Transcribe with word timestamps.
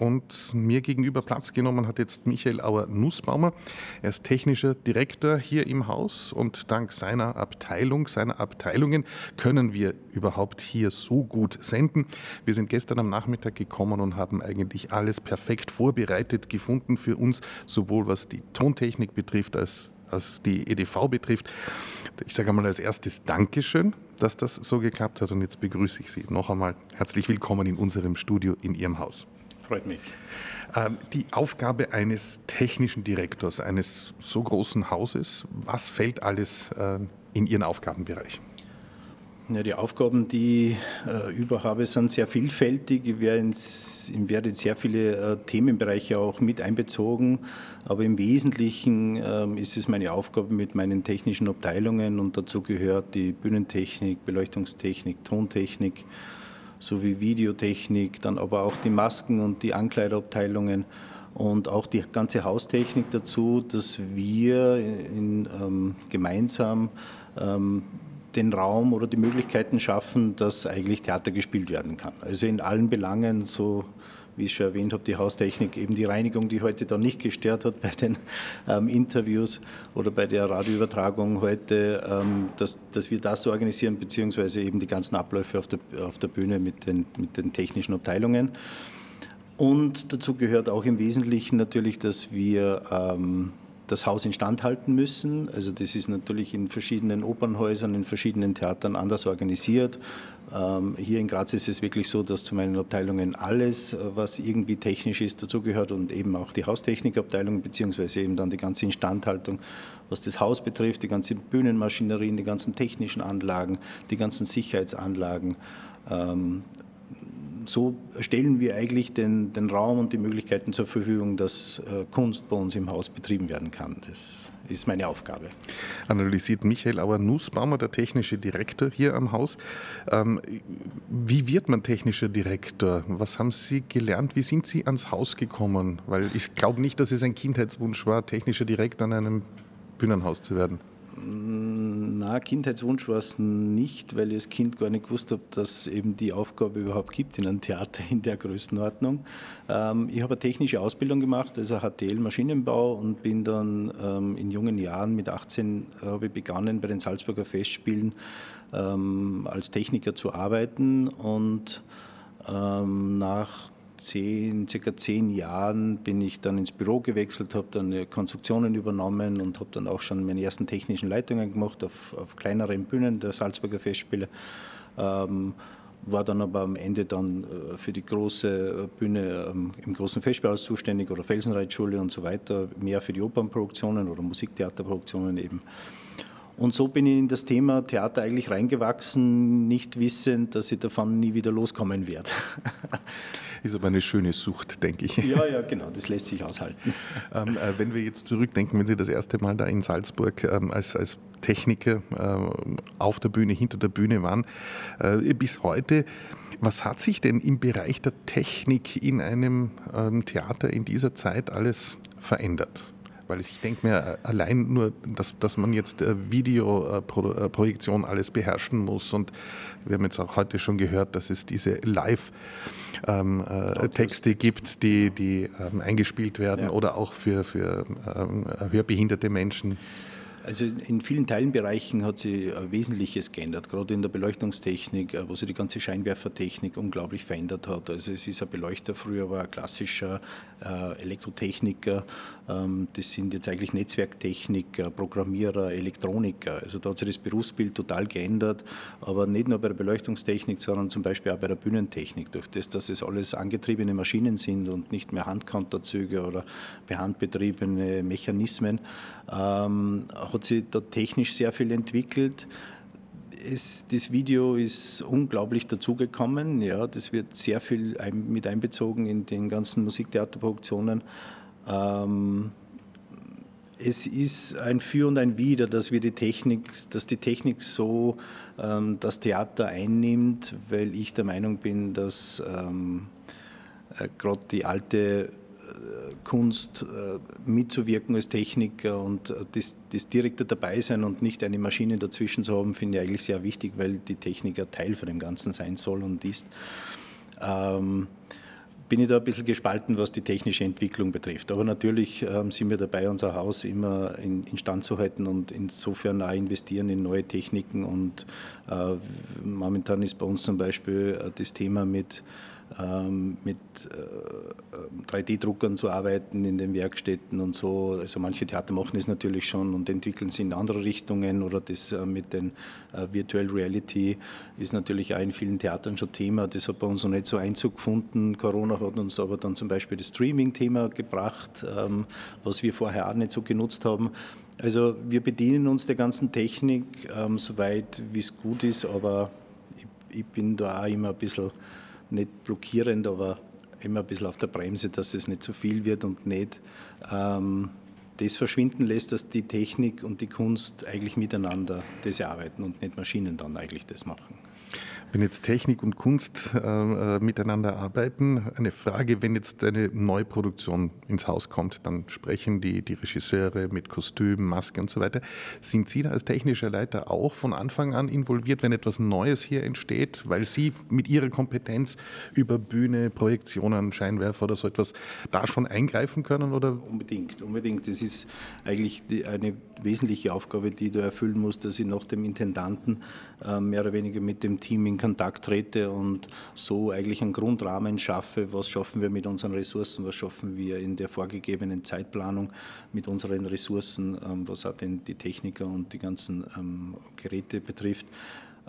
Und 0.00 0.52
mir 0.54 0.80
gegenüber 0.80 1.22
Platz 1.22 1.52
genommen 1.52 1.86
hat 1.86 2.00
jetzt 2.00 2.26
Michael 2.26 2.60
Auer-Nussbaumer. 2.60 3.52
Er 4.02 4.10
ist 4.10 4.24
technischer 4.24 4.74
Direktor 4.74 5.38
hier 5.38 5.68
im 5.68 5.86
Haus 5.86 6.32
und 6.32 6.72
dank 6.72 6.90
seiner 6.90 7.36
Abteilung, 7.36 8.08
seiner 8.08 8.40
Abteilungen 8.40 9.04
können 9.36 9.72
wir 9.72 9.94
überhaupt 10.10 10.60
hier 10.60 10.90
so 10.90 11.22
gut 11.22 11.62
senden. 11.62 12.06
Wir 12.44 12.54
sind 12.54 12.70
gestern 12.70 12.98
am 12.98 13.08
Nachmittag 13.08 13.54
gekommen 13.54 14.00
und 14.00 14.16
haben 14.16 14.42
eigentlich 14.42 14.92
alles 14.92 15.20
perfekt 15.20 15.70
vorbereitet 15.70 16.48
gefunden 16.48 16.96
für 16.96 17.16
uns, 17.16 17.40
sowohl 17.64 18.08
was 18.08 18.26
die 18.26 18.42
Tontechnik 18.52 19.14
betrifft 19.14 19.54
als 19.54 19.90
was 20.10 20.42
die 20.42 20.68
EDV 20.68 21.06
betrifft. 21.08 21.48
Ich 22.26 22.34
sage 22.34 22.48
einmal 22.48 22.66
als 22.66 22.80
erstes 22.80 23.22
Dankeschön, 23.22 23.94
dass 24.18 24.36
das 24.36 24.56
so 24.56 24.80
geklappt 24.80 25.20
hat 25.22 25.30
und 25.30 25.40
jetzt 25.40 25.60
begrüße 25.60 26.00
ich 26.00 26.10
Sie 26.10 26.24
noch 26.30 26.50
einmal 26.50 26.74
herzlich 26.94 27.28
willkommen 27.28 27.68
in 27.68 27.76
unserem 27.76 28.16
Studio 28.16 28.56
in 28.60 28.74
Ihrem 28.74 28.98
Haus. 28.98 29.28
Freut 29.66 29.86
mich. 29.86 30.00
Ähm, 30.76 30.98
die 31.12 31.26
Aufgabe 31.30 31.92
eines 31.92 32.40
technischen 32.46 33.04
Direktors 33.04 33.60
eines 33.60 34.14
so 34.18 34.42
großen 34.42 34.90
Hauses, 34.90 35.44
was 35.50 35.88
fällt 35.88 36.22
alles 36.22 36.70
äh, 36.72 36.98
in 37.32 37.46
Ihren 37.46 37.62
Aufgabenbereich? 37.62 38.40
Ja, 39.50 39.62
die 39.62 39.74
Aufgaben, 39.74 40.26
die 40.26 40.70
ich 40.70 40.76
äh, 41.06 41.30
überhabe, 41.30 41.84
sind 41.84 42.10
sehr 42.10 42.26
vielfältig. 42.26 43.02
Ich 43.06 43.20
werde 43.20 43.40
in, 43.40 43.54
in 44.14 44.54
sehr 44.54 44.74
viele 44.74 45.16
äh, 45.16 45.36
Themenbereiche 45.44 46.18
auch 46.18 46.40
mit 46.40 46.62
einbezogen. 46.62 47.40
Aber 47.84 48.04
im 48.04 48.16
Wesentlichen 48.16 49.16
äh, 49.16 49.60
ist 49.60 49.76
es 49.76 49.86
meine 49.86 50.12
Aufgabe 50.12 50.54
mit 50.54 50.74
meinen 50.74 51.04
technischen 51.04 51.46
Abteilungen 51.46 52.20
und 52.20 52.38
dazu 52.38 52.62
gehört 52.62 53.14
die 53.14 53.32
Bühnentechnik, 53.32 54.24
Beleuchtungstechnik, 54.24 55.22
Tontechnik, 55.24 56.06
sowie 56.84 57.20
Videotechnik, 57.20 58.20
dann 58.20 58.38
aber 58.38 58.62
auch 58.62 58.76
die 58.84 58.90
Masken 58.90 59.40
und 59.40 59.62
die 59.62 59.74
Ankleiderabteilungen 59.74 60.84
und 61.34 61.68
auch 61.68 61.86
die 61.86 62.02
ganze 62.12 62.44
Haustechnik 62.44 63.10
dazu, 63.10 63.60
dass 63.60 63.98
wir 64.14 64.76
in, 64.76 65.48
ähm, 65.60 65.96
gemeinsam 66.10 66.90
ähm, 67.38 67.82
den 68.36 68.52
Raum 68.52 68.92
oder 68.92 69.06
die 69.06 69.16
Möglichkeiten 69.16 69.80
schaffen, 69.80 70.36
dass 70.36 70.66
eigentlich 70.66 71.02
Theater 71.02 71.30
gespielt 71.30 71.70
werden 71.70 71.96
kann. 71.96 72.12
Also 72.20 72.46
in 72.46 72.60
allen 72.60 72.88
Belangen, 72.88 73.46
so 73.46 73.84
wie 74.36 74.44
ich 74.44 74.54
schon 74.54 74.66
erwähnt 74.66 74.92
habe, 74.92 75.04
die 75.04 75.16
Haustechnik, 75.16 75.76
eben 75.76 75.94
die 75.94 76.04
Reinigung, 76.04 76.48
die 76.48 76.60
heute 76.62 76.86
da 76.86 76.98
nicht 76.98 77.20
gestört 77.20 77.64
hat 77.64 77.80
bei 77.80 77.90
den 77.90 78.16
ähm, 78.68 78.88
Interviews 78.88 79.60
oder 79.94 80.10
bei 80.10 80.26
der 80.26 80.48
Radioübertragung 80.48 81.40
heute, 81.40 82.02
ähm, 82.08 82.48
dass, 82.56 82.78
dass 82.92 83.10
wir 83.10 83.20
das 83.20 83.46
organisieren, 83.46 83.98
beziehungsweise 83.98 84.60
eben 84.62 84.80
die 84.80 84.86
ganzen 84.86 85.16
Abläufe 85.16 85.58
auf 85.58 85.66
der, 85.66 85.78
auf 86.00 86.18
der 86.18 86.28
Bühne 86.28 86.58
mit 86.58 86.86
den, 86.86 87.06
mit 87.16 87.36
den 87.36 87.52
technischen 87.52 87.94
Abteilungen. 87.94 88.50
Und 89.56 90.12
dazu 90.12 90.34
gehört 90.34 90.68
auch 90.68 90.84
im 90.84 90.98
Wesentlichen 90.98 91.56
natürlich, 91.56 91.98
dass 91.98 92.32
wir 92.32 92.82
ähm, 92.90 93.52
das 93.86 94.06
Haus 94.06 94.24
instand 94.24 94.62
halten 94.62 94.94
müssen. 94.94 95.48
Also 95.50 95.70
das 95.70 95.94
ist 95.94 96.08
natürlich 96.08 96.54
in 96.54 96.68
verschiedenen 96.68 97.22
Opernhäusern, 97.22 97.94
in 97.94 98.04
verschiedenen 98.04 98.54
Theatern 98.54 98.96
anders 98.96 99.26
organisiert. 99.26 99.98
Ähm, 100.52 100.96
hier 100.98 101.20
in 101.20 101.28
Graz 101.28 101.52
ist 101.52 101.68
es 101.68 101.82
wirklich 101.82 102.08
so, 102.08 102.22
dass 102.22 102.44
zu 102.44 102.54
meinen 102.54 102.76
Abteilungen 102.76 103.34
alles, 103.34 103.92
äh, 103.92 103.98
was 104.14 104.38
irgendwie 104.38 104.76
technisch 104.76 105.20
ist, 105.20 105.42
dazugehört 105.42 105.92
und 105.92 106.12
eben 106.12 106.36
auch 106.36 106.52
die 106.52 106.64
Haustechnikabteilung 106.64 107.62
beziehungsweise 107.62 108.20
eben 108.20 108.36
dann 108.36 108.50
die 108.50 108.56
ganze 108.56 108.86
Instandhaltung, 108.86 109.58
was 110.08 110.20
das 110.20 110.40
Haus 110.40 110.62
betrifft, 110.62 111.02
die 111.02 111.08
ganzen 111.08 111.38
Bühnenmaschinerien, 111.38 112.36
die 112.36 112.44
ganzen 112.44 112.74
technischen 112.74 113.22
Anlagen, 113.22 113.78
die 114.10 114.16
ganzen 114.16 114.46
Sicherheitsanlagen. 114.46 115.56
So 117.66 117.96
stellen 118.20 118.60
wir 118.60 118.76
eigentlich 118.76 119.12
den, 119.12 119.52
den 119.52 119.70
Raum 119.70 119.98
und 119.98 120.12
die 120.12 120.18
Möglichkeiten 120.18 120.72
zur 120.72 120.86
Verfügung, 120.86 121.36
dass 121.36 121.80
äh, 121.80 122.04
Kunst 122.10 122.48
bei 122.48 122.56
uns 122.56 122.76
im 122.76 122.90
Haus 122.90 123.08
betrieben 123.08 123.48
werden 123.48 123.70
kann. 123.70 123.96
Das 124.08 124.50
ist 124.68 124.86
meine 124.86 125.08
Aufgabe. 125.08 125.46
Analysiert 126.08 126.64
Michael 126.64 126.98
Auer-Nussbaumer, 126.98 127.78
der 127.78 127.90
technische 127.90 128.38
Direktor 128.38 128.90
hier 128.90 129.14
am 129.14 129.32
Haus. 129.32 129.58
Ähm, 130.10 130.40
wie 131.08 131.46
wird 131.48 131.68
man 131.68 131.82
technischer 131.82 132.28
Direktor? 132.28 133.04
Was 133.08 133.38
haben 133.38 133.50
Sie 133.50 133.82
gelernt? 133.88 134.36
Wie 134.36 134.42
sind 134.42 134.66
Sie 134.66 134.86
ans 134.86 135.10
Haus 135.10 135.36
gekommen? 135.36 136.00
Weil 136.06 136.30
ich 136.34 136.54
glaube 136.54 136.80
nicht, 136.80 137.00
dass 137.00 137.12
es 137.12 137.22
ein 137.22 137.34
Kindheitswunsch 137.34 138.06
war, 138.06 138.24
technischer 138.24 138.64
Direktor 138.64 139.06
an 139.06 139.12
einem 139.12 139.42
Bühnenhaus 139.98 140.42
zu 140.42 140.56
werden. 140.56 140.80
Na, 142.04 142.40
Kindheitswunsch 142.40 143.08
war 143.08 143.16
es 143.16 143.38
nicht, 143.38 144.16
weil 144.16 144.28
ich 144.28 144.34
als 144.34 144.48
Kind 144.48 144.78
gar 144.78 144.90
nicht 144.90 145.06
gewusst 145.06 145.30
habe, 145.30 145.42
dass 145.50 145.80
es 145.80 145.86
eben 145.86 146.16
die 146.16 146.32
Aufgabe 146.32 146.80
überhaupt 146.80 147.12
gibt 147.12 147.38
in 147.38 147.46
einem 147.46 147.60
Theater 147.60 148.02
in 148.10 148.22
der 148.22 148.36
Größenordnung. 148.36 149.24
Ähm, 149.68 150.08
ich 150.12 150.22
habe 150.22 150.34
eine 150.34 150.40
technische 150.40 150.80
Ausbildung 150.80 151.20
gemacht, 151.20 151.58
also 151.58 151.78
HTL 151.78 152.16
Maschinenbau 152.16 152.94
und 152.94 153.22
bin 153.22 153.44
dann 153.44 153.92
ähm, 154.00 154.36
in 154.36 154.50
jungen 154.50 154.78
Jahren 154.78 155.14
mit 155.14 155.28
18 155.28 155.86
habe 156.02 156.26
ich 156.26 156.32
begonnen 156.32 156.80
bei 156.80 156.88
den 156.88 157.00
Salzburger 157.00 157.44
Festspielen 157.44 158.14
ähm, 158.72 159.48
als 159.50 159.70
Techniker 159.70 160.14
zu 160.14 160.32
arbeiten 160.32 161.08
und 161.08 161.82
ähm, 162.48 163.18
nach 163.18 163.70
zehn, 164.04 164.68
circa 164.68 164.96
zehn 164.96 165.30
Jahren 165.30 165.98
bin 165.98 166.20
ich 166.20 166.40
dann 166.40 166.58
ins 166.58 166.72
Büro 166.72 167.00
gewechselt, 167.00 167.54
habe 167.54 167.68
dann 167.70 168.08
Konstruktionen 168.10 168.74
übernommen 168.74 169.40
und 169.40 169.60
habe 169.60 169.70
dann 169.72 169.88
auch 169.88 170.00
schon 170.00 170.24
meine 170.24 170.42
ersten 170.42 170.66
technischen 170.66 171.08
Leitungen 171.08 171.52
gemacht 171.52 171.82
auf, 171.82 172.14
auf 172.16 172.36
kleineren 172.36 172.84
Bühnen 172.84 173.20
der 173.20 173.32
Salzburger 173.32 173.78
Festspiele. 173.78 174.28
Ähm, 174.96 175.54
war 176.06 176.24
dann 176.24 176.42
aber 176.42 176.60
am 176.60 176.76
Ende 176.76 177.04
dann 177.04 177.44
äh, 177.44 177.76
für 177.76 177.92
die 177.92 178.04
große 178.04 178.88
Bühne 178.98 179.46
ähm, 179.50 179.72
im 179.84 179.94
großen 179.94 180.20
Festspielhaus 180.20 180.62
zuständig 180.62 181.10
oder 181.10 181.24
Felsenreitschule 181.24 182.00
und 182.00 182.12
so 182.12 182.22
weiter, 182.22 182.68
mehr 182.80 183.00
für 183.00 183.12
die 183.12 183.22
Opernproduktionen 183.22 184.08
oder 184.08 184.22
Musiktheaterproduktionen 184.22 185.38
eben. 185.38 185.62
Und 186.56 186.72
so 186.74 186.88
bin 186.88 187.06
ich 187.06 187.18
in 187.18 187.28
das 187.28 187.44
Thema 187.44 187.82
Theater 187.82 188.22
eigentlich 188.22 188.50
reingewachsen, 188.50 189.66
nicht 189.66 189.98
wissend, 189.98 190.54
dass 190.54 190.70
ich 190.70 190.78
davon 190.78 191.18
nie 191.18 191.34
wieder 191.34 191.50
loskommen 191.50 192.06
werde. 192.06 192.30
Ist 193.64 193.74
aber 193.74 193.88
eine 193.88 194.00
schöne 194.00 194.32
Sucht, 194.32 194.82
denke 194.82 195.06
ich. 195.06 195.16
Ja, 195.16 195.46
ja, 195.46 195.62
genau, 195.62 195.90
das 195.90 196.08
lässt 196.08 196.26
sich 196.26 196.44
aushalten. 196.44 196.94
Ähm, 197.34 197.56
äh, 197.56 197.78
wenn 197.78 197.94
wir 197.94 198.02
jetzt 198.02 198.28
zurückdenken, 198.28 198.78
wenn 198.78 198.86
Sie 198.86 198.96
das 198.96 199.08
erste 199.08 199.38
Mal 199.38 199.56
da 199.56 199.64
in 199.64 199.82
Salzburg 199.82 200.44
ähm, 200.44 200.70
als, 200.70 200.94
als 200.94 201.18
Techniker 201.40 202.02
äh, 202.16 202.72
auf 202.98 203.18
der 203.18 203.28
Bühne, 203.28 203.52
hinter 203.52 203.76
der 203.76 203.88
Bühne 203.88 204.22
waren, 204.22 204.46
äh, 205.00 205.34
bis 205.34 205.62
heute, 205.62 206.04
was 206.60 206.84
hat 206.84 207.00
sich 207.00 207.20
denn 207.20 207.40
im 207.40 207.58
Bereich 207.58 208.00
der 208.00 208.12
Technik 208.26 209.02
in 209.02 209.20
einem 209.20 209.70
ähm, 209.94 210.24
Theater 210.24 210.72
in 210.72 210.84
dieser 210.84 211.14
Zeit 211.14 211.50
alles 211.50 211.98
verändert? 212.18 212.94
Weil 213.26 213.40
ich 213.40 213.60
denke 213.60 213.86
mir, 213.86 213.96
äh, 213.96 214.16
allein 214.26 214.72
nur, 214.72 214.92
dass, 215.06 215.38
dass 215.38 215.56
man 215.56 215.72
jetzt 215.72 216.02
äh, 216.02 216.14
Videoprojektion 216.30 218.02
äh, 218.02 218.06
alles 218.06 218.30
beherrschen 218.30 218.78
muss 218.80 219.12
und 219.12 219.32
wir 219.84 219.94
haben 219.94 220.04
jetzt 220.04 220.20
auch 220.20 220.36
heute 220.36 220.58
schon 220.58 220.78
gehört, 220.78 221.16
dass 221.16 221.30
es 221.30 221.46
diese 221.46 221.80
Live-Texte 221.82 222.30
ähm, 224.30 224.38
gibt, 224.38 224.82
die, 224.82 225.10
die 225.10 225.48
ähm, 225.60 225.80
eingespielt 225.80 226.38
werden 226.38 226.66
ja. 226.66 226.70
oder 226.70 226.96
auch 226.96 227.12
für, 227.12 227.44
für 227.44 227.86
ähm, 228.14 228.46
hörbehinderte 228.70 229.30
Menschen. 229.30 229.76
Also 230.44 230.66
in 230.66 231.00
vielen 231.00 231.26
Teilenbereichen 231.26 232.04
hat 232.04 232.18
sich 232.18 232.52
Wesentliches 232.70 233.32
geändert, 233.32 233.70
gerade 233.70 233.94
in 233.94 234.02
der 234.02 234.10
Beleuchtungstechnik, 234.10 235.16
wo 235.26 235.34
sich 235.34 235.46
die 235.46 235.54
ganze 235.54 235.80
Scheinwerfertechnik 235.80 236.76
unglaublich 236.76 237.24
verändert 237.24 237.66
hat. 237.66 237.88
Also 237.88 238.12
es 238.12 238.28
ist 238.28 238.42
ein 238.42 238.48
Beleuchter, 238.50 238.94
früher 238.94 239.30
war 239.30 239.44
ein 239.44 239.50
klassischer 239.50 240.20
äh, 240.62 241.00
Elektrotechniker, 241.00 242.04
ähm, 242.48 242.88
das 242.92 243.12
sind 243.12 243.32
jetzt 243.32 243.48
eigentlich 243.48 243.72
Netzwerktechniker, 243.72 244.90
Programmierer, 244.90 245.72
Elektroniker. 245.72 246.62
Also 246.62 246.78
da 246.78 246.90
hat 246.90 246.98
sich 246.98 247.08
das 247.08 247.18
Berufsbild 247.18 247.74
total 247.74 248.06
geändert, 248.06 248.64
aber 249.00 249.26
nicht 249.26 249.48
nur 249.48 249.58
bei 249.58 249.68
der 249.68 249.74
Beleuchtungstechnik, 249.74 250.60
sondern 250.60 250.90
zum 250.90 251.02
Beispiel 251.02 251.32
auch 251.32 251.38
bei 251.38 251.48
der 251.48 251.54
Bühnentechnik. 251.54 252.30
Durch 252.32 252.48
das, 252.50 252.68
dass 252.68 252.90
es 252.90 253.02
alles 253.02 253.32
angetriebene 253.32 253.94
Maschinen 253.94 254.36
sind 254.36 254.68
und 254.68 254.92
nicht 254.92 255.12
mehr 255.12 255.24
Handcounterzüge 255.24 256.22
oder 256.22 256.44
behandbetriebene 256.86 258.02
Mechanismen, 258.02 258.80
ähm, 259.32 260.04
hat 260.34 260.44
sich 260.44 260.64
da 260.70 260.80
technisch 260.80 261.34
sehr 261.34 261.52
viel 261.52 261.70
entwickelt. 261.70 262.46
Es, 263.46 263.86
das 263.90 264.10
Video 264.12 264.56
ist 264.56 265.02
unglaublich 265.02 265.66
dazugekommen. 265.66 266.60
Ja, 266.60 266.86
das 266.86 267.12
wird 267.12 267.34
sehr 267.34 267.60
viel 267.60 267.98
ein, 267.98 268.28
mit 268.30 268.46
einbezogen 268.46 269.06
in 269.06 269.26
den 269.26 269.48
ganzen 269.48 269.84
Musiktheaterproduktionen. 269.84 271.02
Ähm, 271.66 272.52
es 273.78 274.06
ist 274.06 274.56
ein 274.58 274.80
Für 274.80 275.08
und 275.08 275.18
ein 275.18 275.36
Wider, 275.36 275.66
dass 275.66 275.90
wir 275.90 276.00
die 276.00 276.12
Technik, 276.12 276.70
dass 276.90 277.06
die 277.06 277.16
Technik 277.16 277.62
so 277.62 278.16
ähm, 278.58 278.98
das 279.00 279.20
Theater 279.20 279.66
einnimmt, 279.66 280.54
weil 280.68 280.94
ich 280.94 281.12
der 281.12 281.24
Meinung 281.24 281.58
bin, 281.58 281.92
dass 281.92 282.42
ähm, 282.46 283.06
äh, 283.98 284.08
gerade 284.16 284.40
die 284.50 284.64
alte 284.64 285.32
Kunst 286.24 286.82
äh, 286.82 287.18
mitzuwirken 287.48 288.14
als 288.14 288.28
Techniker 288.28 289.00
und 289.00 289.30
äh, 289.30 289.44
das, 289.52 289.76
das 289.92 290.08
direkte 290.08 290.44
dabei 290.44 290.80
sein 290.80 291.04
und 291.04 291.22
nicht 291.22 291.44
eine 291.44 291.58
Maschine 291.58 291.98
dazwischen 291.98 292.44
zu 292.44 292.56
haben, 292.56 292.74
finde 292.74 292.98
ich 292.98 293.04
eigentlich 293.04 293.22
sehr 293.22 293.42
wichtig, 293.42 293.72
weil 293.76 293.98
die 293.98 294.16
Technik 294.16 294.58
ein 294.58 294.70
Teil 294.70 294.94
von 294.94 295.06
dem 295.06 295.18
Ganzen 295.18 295.52
sein 295.52 295.76
soll 295.76 296.02
und 296.02 296.24
ist. 296.24 296.46
Ähm, 297.40 298.08
bin 298.88 299.00
ich 299.00 299.08
da 299.08 299.16
ein 299.16 299.24
bisschen 299.24 299.46
gespalten, 299.46 299.96
was 299.96 300.12
die 300.12 300.20
technische 300.20 300.62
Entwicklung 300.64 301.10
betrifft. 301.10 301.50
Aber 301.50 301.64
natürlich 301.64 302.22
ähm, 302.22 302.50
sind 302.50 302.68
wir 302.68 302.76
dabei, 302.76 303.08
unser 303.08 303.34
Haus 303.34 303.64
immer 303.64 304.18
in, 304.18 304.44
instand 304.44 304.84
zu 304.84 304.98
halten 304.98 305.26
und 305.26 305.50
insofern 305.50 306.20
auch 306.20 306.32
investieren 306.32 306.90
in 306.90 307.02
neue 307.02 307.24
Techniken. 307.24 307.84
Und 307.84 308.26
äh, 308.70 308.94
momentan 309.42 310.02
ist 310.02 310.18
bei 310.18 310.26
uns 310.26 310.42
zum 310.42 310.58
Beispiel 310.58 311.18
äh, 311.18 311.30
das 311.34 311.52
Thema 311.52 311.86
mit 311.86 312.22
mit 313.44 313.56
3D-Druckern 315.06 315.74
äh, 315.74 315.76
zu 315.76 315.90
arbeiten 315.90 316.44
in 316.44 316.58
den 316.58 316.74
Werkstätten 316.74 317.40
und 317.40 317.54
so. 317.54 317.98
Also 318.00 318.18
manche 318.18 318.46
Theater 318.46 318.72
machen 318.72 318.92
das 318.94 319.06
natürlich 319.06 319.46
schon 319.46 319.74
und 319.74 319.88
entwickeln 319.88 320.30
sie 320.30 320.42
in 320.42 320.52
andere 320.52 320.82
Richtungen 320.82 321.42
oder 321.42 321.60
das 321.60 321.92
äh, 321.92 322.04
mit 322.04 322.32
den 322.32 322.52
äh, 322.92 323.06
Virtual 323.12 323.46
Reality 323.46 324.16
ist 324.58 324.72
natürlich 324.72 325.14
auch 325.14 325.20
in 325.20 325.32
vielen 325.32 325.58
Theatern 325.58 325.96
schon 325.96 326.10
Thema. 326.10 326.48
Das 326.48 326.66
hat 326.66 326.80
bei 326.80 326.86
uns 326.86 327.04
noch 327.04 327.10
nicht 327.10 327.26
so 327.26 327.36
Einzug 327.36 327.76
gefunden. 327.76 328.36
Corona 328.38 328.80
hat 328.80 328.98
uns 328.98 329.20
aber 329.20 329.36
dann 329.36 329.54
zum 329.54 329.68
Beispiel 329.68 329.96
das 329.96 330.08
Streaming-Thema 330.08 330.88
gebracht, 330.88 331.64
ähm, 331.76 332.06
was 332.42 332.62
wir 332.62 332.74
vorher 332.74 333.08
auch 333.08 333.14
nicht 333.14 333.30
so 333.30 333.42
genutzt 333.42 333.84
haben. 333.84 334.10
Also 334.58 334.96
wir 335.08 335.20
bedienen 335.20 335.66
uns 335.68 335.86
der 335.86 335.96
ganzen 335.96 336.32
Technik, 336.32 336.84
ähm, 337.14 337.38
soweit 337.38 338.02
wie 338.12 338.20
es 338.20 338.36
gut 338.36 338.64
ist, 338.64 338.84
aber 338.84 339.30
ich 340.10 340.24
bin 340.24 340.56
da 340.56 340.82
auch 340.82 340.86
immer 340.86 341.10
ein 341.10 341.16
bisschen 341.16 341.50
nicht 342.10 342.44
blockierend, 342.44 343.06
aber 343.06 343.38
immer 343.80 344.00
ein 344.00 344.06
bisschen 344.06 344.26
auf 344.26 344.36
der 344.36 344.46
Bremse, 344.46 344.88
dass 344.88 345.14
es 345.14 345.28
nicht 345.28 345.42
zu 345.42 345.52
viel 345.52 345.84
wird 345.84 346.04
und 346.04 346.26
nicht 346.26 346.60
ähm, 347.10 347.70
das 348.18 348.36
verschwinden 348.36 348.86
lässt, 348.86 349.12
dass 349.12 349.28
die 349.28 349.42
Technik 349.42 350.04
und 350.04 350.20
die 350.20 350.26
Kunst 350.26 350.86
eigentlich 350.86 351.16
miteinander 351.16 351.82
das 352.02 352.20
arbeiten 352.20 352.62
und 352.62 352.80
nicht 352.80 352.96
Maschinen 352.96 353.36
dann 353.36 353.56
eigentlich 353.56 353.86
das 353.86 354.06
machen. 354.06 354.38
Wenn 355.14 355.22
jetzt 355.22 355.44
Technik 355.44 355.84
und 355.84 355.94
Kunst 355.94 356.56
äh, 356.60 357.20
miteinander 357.20 357.76
arbeiten, 357.76 358.50
eine 358.56 358.72
Frage, 358.72 359.22
wenn 359.22 359.36
jetzt 359.36 359.62
eine 359.62 359.88
Neuproduktion 359.92 360.90
ins 361.06 361.28
Haus 361.28 361.50
kommt, 361.50 361.86
dann 361.86 362.02
sprechen 362.08 362.60
die, 362.60 362.82
die 362.82 362.94
Regisseure 362.94 363.68
mit 363.68 363.88
Kostüm, 363.88 364.44
Maske 364.44 364.80
und 364.80 364.90
so 364.90 365.00
weiter. 365.00 365.20
Sind 365.60 365.88
Sie 365.88 366.02
da 366.02 366.10
als 366.10 366.24
technischer 366.24 366.68
Leiter 366.68 367.12
auch 367.12 367.36
von 367.36 367.52
Anfang 367.52 367.94
an 367.94 368.08
involviert, 368.08 368.64
wenn 368.64 368.72
etwas 368.72 368.98
Neues 368.98 369.40
hier 369.40 369.62
entsteht, 369.62 370.24
weil 370.26 370.44
Sie 370.44 370.72
mit 370.88 371.08
Ihrer 371.08 371.28
Kompetenz 371.28 371.96
über 372.32 372.58
Bühne, 372.58 373.08
Projektionen, 373.08 373.92
Scheinwerfer 373.92 374.46
oder 374.46 374.56
so 374.56 374.66
etwas 374.66 374.94
da 375.30 375.46
schon 375.46 375.68
eingreifen 375.68 376.24
können? 376.24 376.52
Oder? 376.52 376.76
Unbedingt, 376.90 377.40
unbedingt. 377.40 377.86
Das 377.86 378.02
ist 378.02 378.28
eigentlich 378.64 379.04
die, 379.08 379.24
eine 379.24 379.54
wesentliche 379.80 380.32
Aufgabe, 380.32 380.72
die 380.72 380.90
du 380.90 380.98
erfüllen 380.98 381.38
musst, 381.38 381.64
dass 381.64 381.78
ich 381.78 381.86
nach 381.86 382.04
dem 382.04 382.24
Intendanten 382.24 383.02
äh, 383.44 383.60
mehr 383.60 383.82
oder 383.82 383.92
weniger 383.92 384.20
mit 384.20 384.42
dem 384.42 384.58
Team 384.58 384.86
in 384.86 385.03
Kontakt 385.04 385.44
trete 385.44 385.90
und 385.90 386.28
so 386.54 386.90
eigentlich 386.90 387.20
einen 387.20 387.34
Grundrahmen 387.34 387.98
schaffe, 387.98 388.50
was 388.54 388.70
schaffen 388.70 389.02
wir 389.02 389.10
mit 389.10 389.26
unseren 389.26 389.52
Ressourcen, 389.52 390.06
was 390.06 390.14
schaffen 390.14 390.56
wir 390.56 390.78
in 390.78 390.96
der 390.96 391.10
vorgegebenen 391.10 391.84
Zeitplanung 391.84 392.50
mit 392.94 393.06
unseren 393.06 393.44
Ressourcen, 393.44 394.16
ähm, 394.24 394.48
was 394.48 394.64
auch 394.64 394.72
denn 394.72 395.04
die 395.04 395.14
Techniker 395.14 395.66
und 395.66 395.92
die 395.92 395.98
ganzen 395.98 396.46
ähm, 396.56 396.94
Geräte 397.16 397.60
betrifft. 397.60 398.06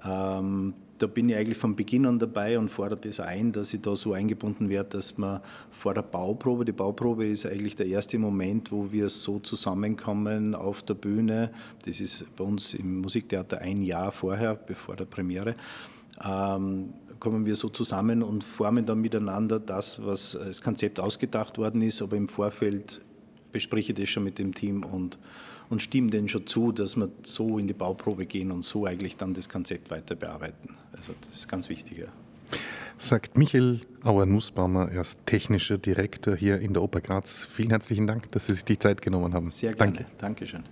Ähm, 0.04 0.74
da 0.98 1.08
bin 1.08 1.30
ich 1.30 1.38
eigentlich 1.38 1.58
von 1.58 1.74
Beginn 1.74 2.06
an 2.06 2.20
dabei 2.20 2.60
und 2.60 2.70
fordere 2.70 3.00
das 3.00 3.22
ein, 3.22 3.54
dass 3.54 3.74
ich 3.74 3.82
da 3.82 3.96
so 3.96 4.12
eingebunden 4.12 4.68
werde, 4.68 4.90
dass 4.98 5.18
man 5.18 5.40
vor 5.72 5.94
der 5.94 6.02
Bauprobe, 6.02 6.66
die 6.66 6.74
Bauprobe 6.74 7.28
ist 7.28 7.46
eigentlich 7.46 7.78
der 7.78 7.86
erste 7.86 8.18
Moment, 8.18 8.74
wo 8.74 8.92
wir 8.92 9.08
so 9.08 9.40
zusammenkommen 9.40 10.54
auf 10.54 10.84
der 10.84 10.96
Bühne. 10.96 11.52
Das 11.86 12.02
ist 12.02 12.36
bei 12.36 12.44
uns 12.44 12.74
im 12.74 13.00
Musiktheater 13.00 13.60
ein 13.60 13.84
Jahr 13.84 14.12
vorher, 14.12 14.56
bevor 14.56 14.98
der 14.98 15.06
Premiere. 15.06 15.56
Ähm, 16.24 16.94
kommen 17.20 17.46
wir 17.46 17.56
so 17.56 17.70
zusammen 17.70 18.24
und 18.24 18.44
formen 18.44 18.86
dann 18.86 19.02
miteinander 19.02 19.60
das, 19.60 20.04
was 20.06 20.36
als 20.36 20.62
Konzept 20.62 21.00
ausgedacht 21.00 21.58
worden 21.58 21.82
ist, 21.82 22.02
aber 22.02 22.18
im 22.18 22.28
Vorfeld 22.28 23.02
bespreche 23.52 23.94
ich 23.94 24.00
das 24.00 24.10
schon 24.10 24.24
mit 24.24 24.38
dem 24.38 24.54
Team 24.54 24.84
und 24.84 25.18
und 25.70 25.82
stimmen 25.82 26.10
denen 26.10 26.30
schon 26.30 26.46
zu, 26.46 26.72
dass 26.72 26.96
wir 26.96 27.10
so 27.24 27.58
in 27.58 27.68
die 27.68 27.74
Bauprobe 27.74 28.26
gehen 28.26 28.52
und 28.52 28.64
so 28.64 28.86
eigentlich 28.86 29.18
dann 29.18 29.34
das 29.34 29.50
Konzept 29.50 29.90
weiter 29.92 30.16
bearbeiten. 30.16 30.76
Also 30.96 31.14
das 31.28 31.38
ist 31.40 31.48
ganz 31.48 31.70
wichtig. 31.70 32.00
Ja. 32.00 32.08
Sagt 32.98 33.38
Michael 33.38 33.82
Auer-Nussbaumer, 34.04 34.90
er 34.92 35.02
ist 35.02 35.20
technischer 35.26 35.78
Direktor 35.78 36.36
hier 36.36 36.60
in 36.60 36.74
der 36.74 36.84
Oper 36.84 37.02
Graz. 37.02 37.46
Vielen 37.46 37.72
herzlichen 37.72 38.08
Dank, 38.08 38.32
dass 38.32 38.46
Sie 38.48 38.54
sich 38.54 38.64
die 38.64 38.80
Zeit 38.80 39.02
genommen 39.02 39.34
haben. 39.34 39.50
Sehr 39.50 39.74
gerne. 39.74 39.94
Danke. 39.94 40.12
Dankeschön. 40.18 40.64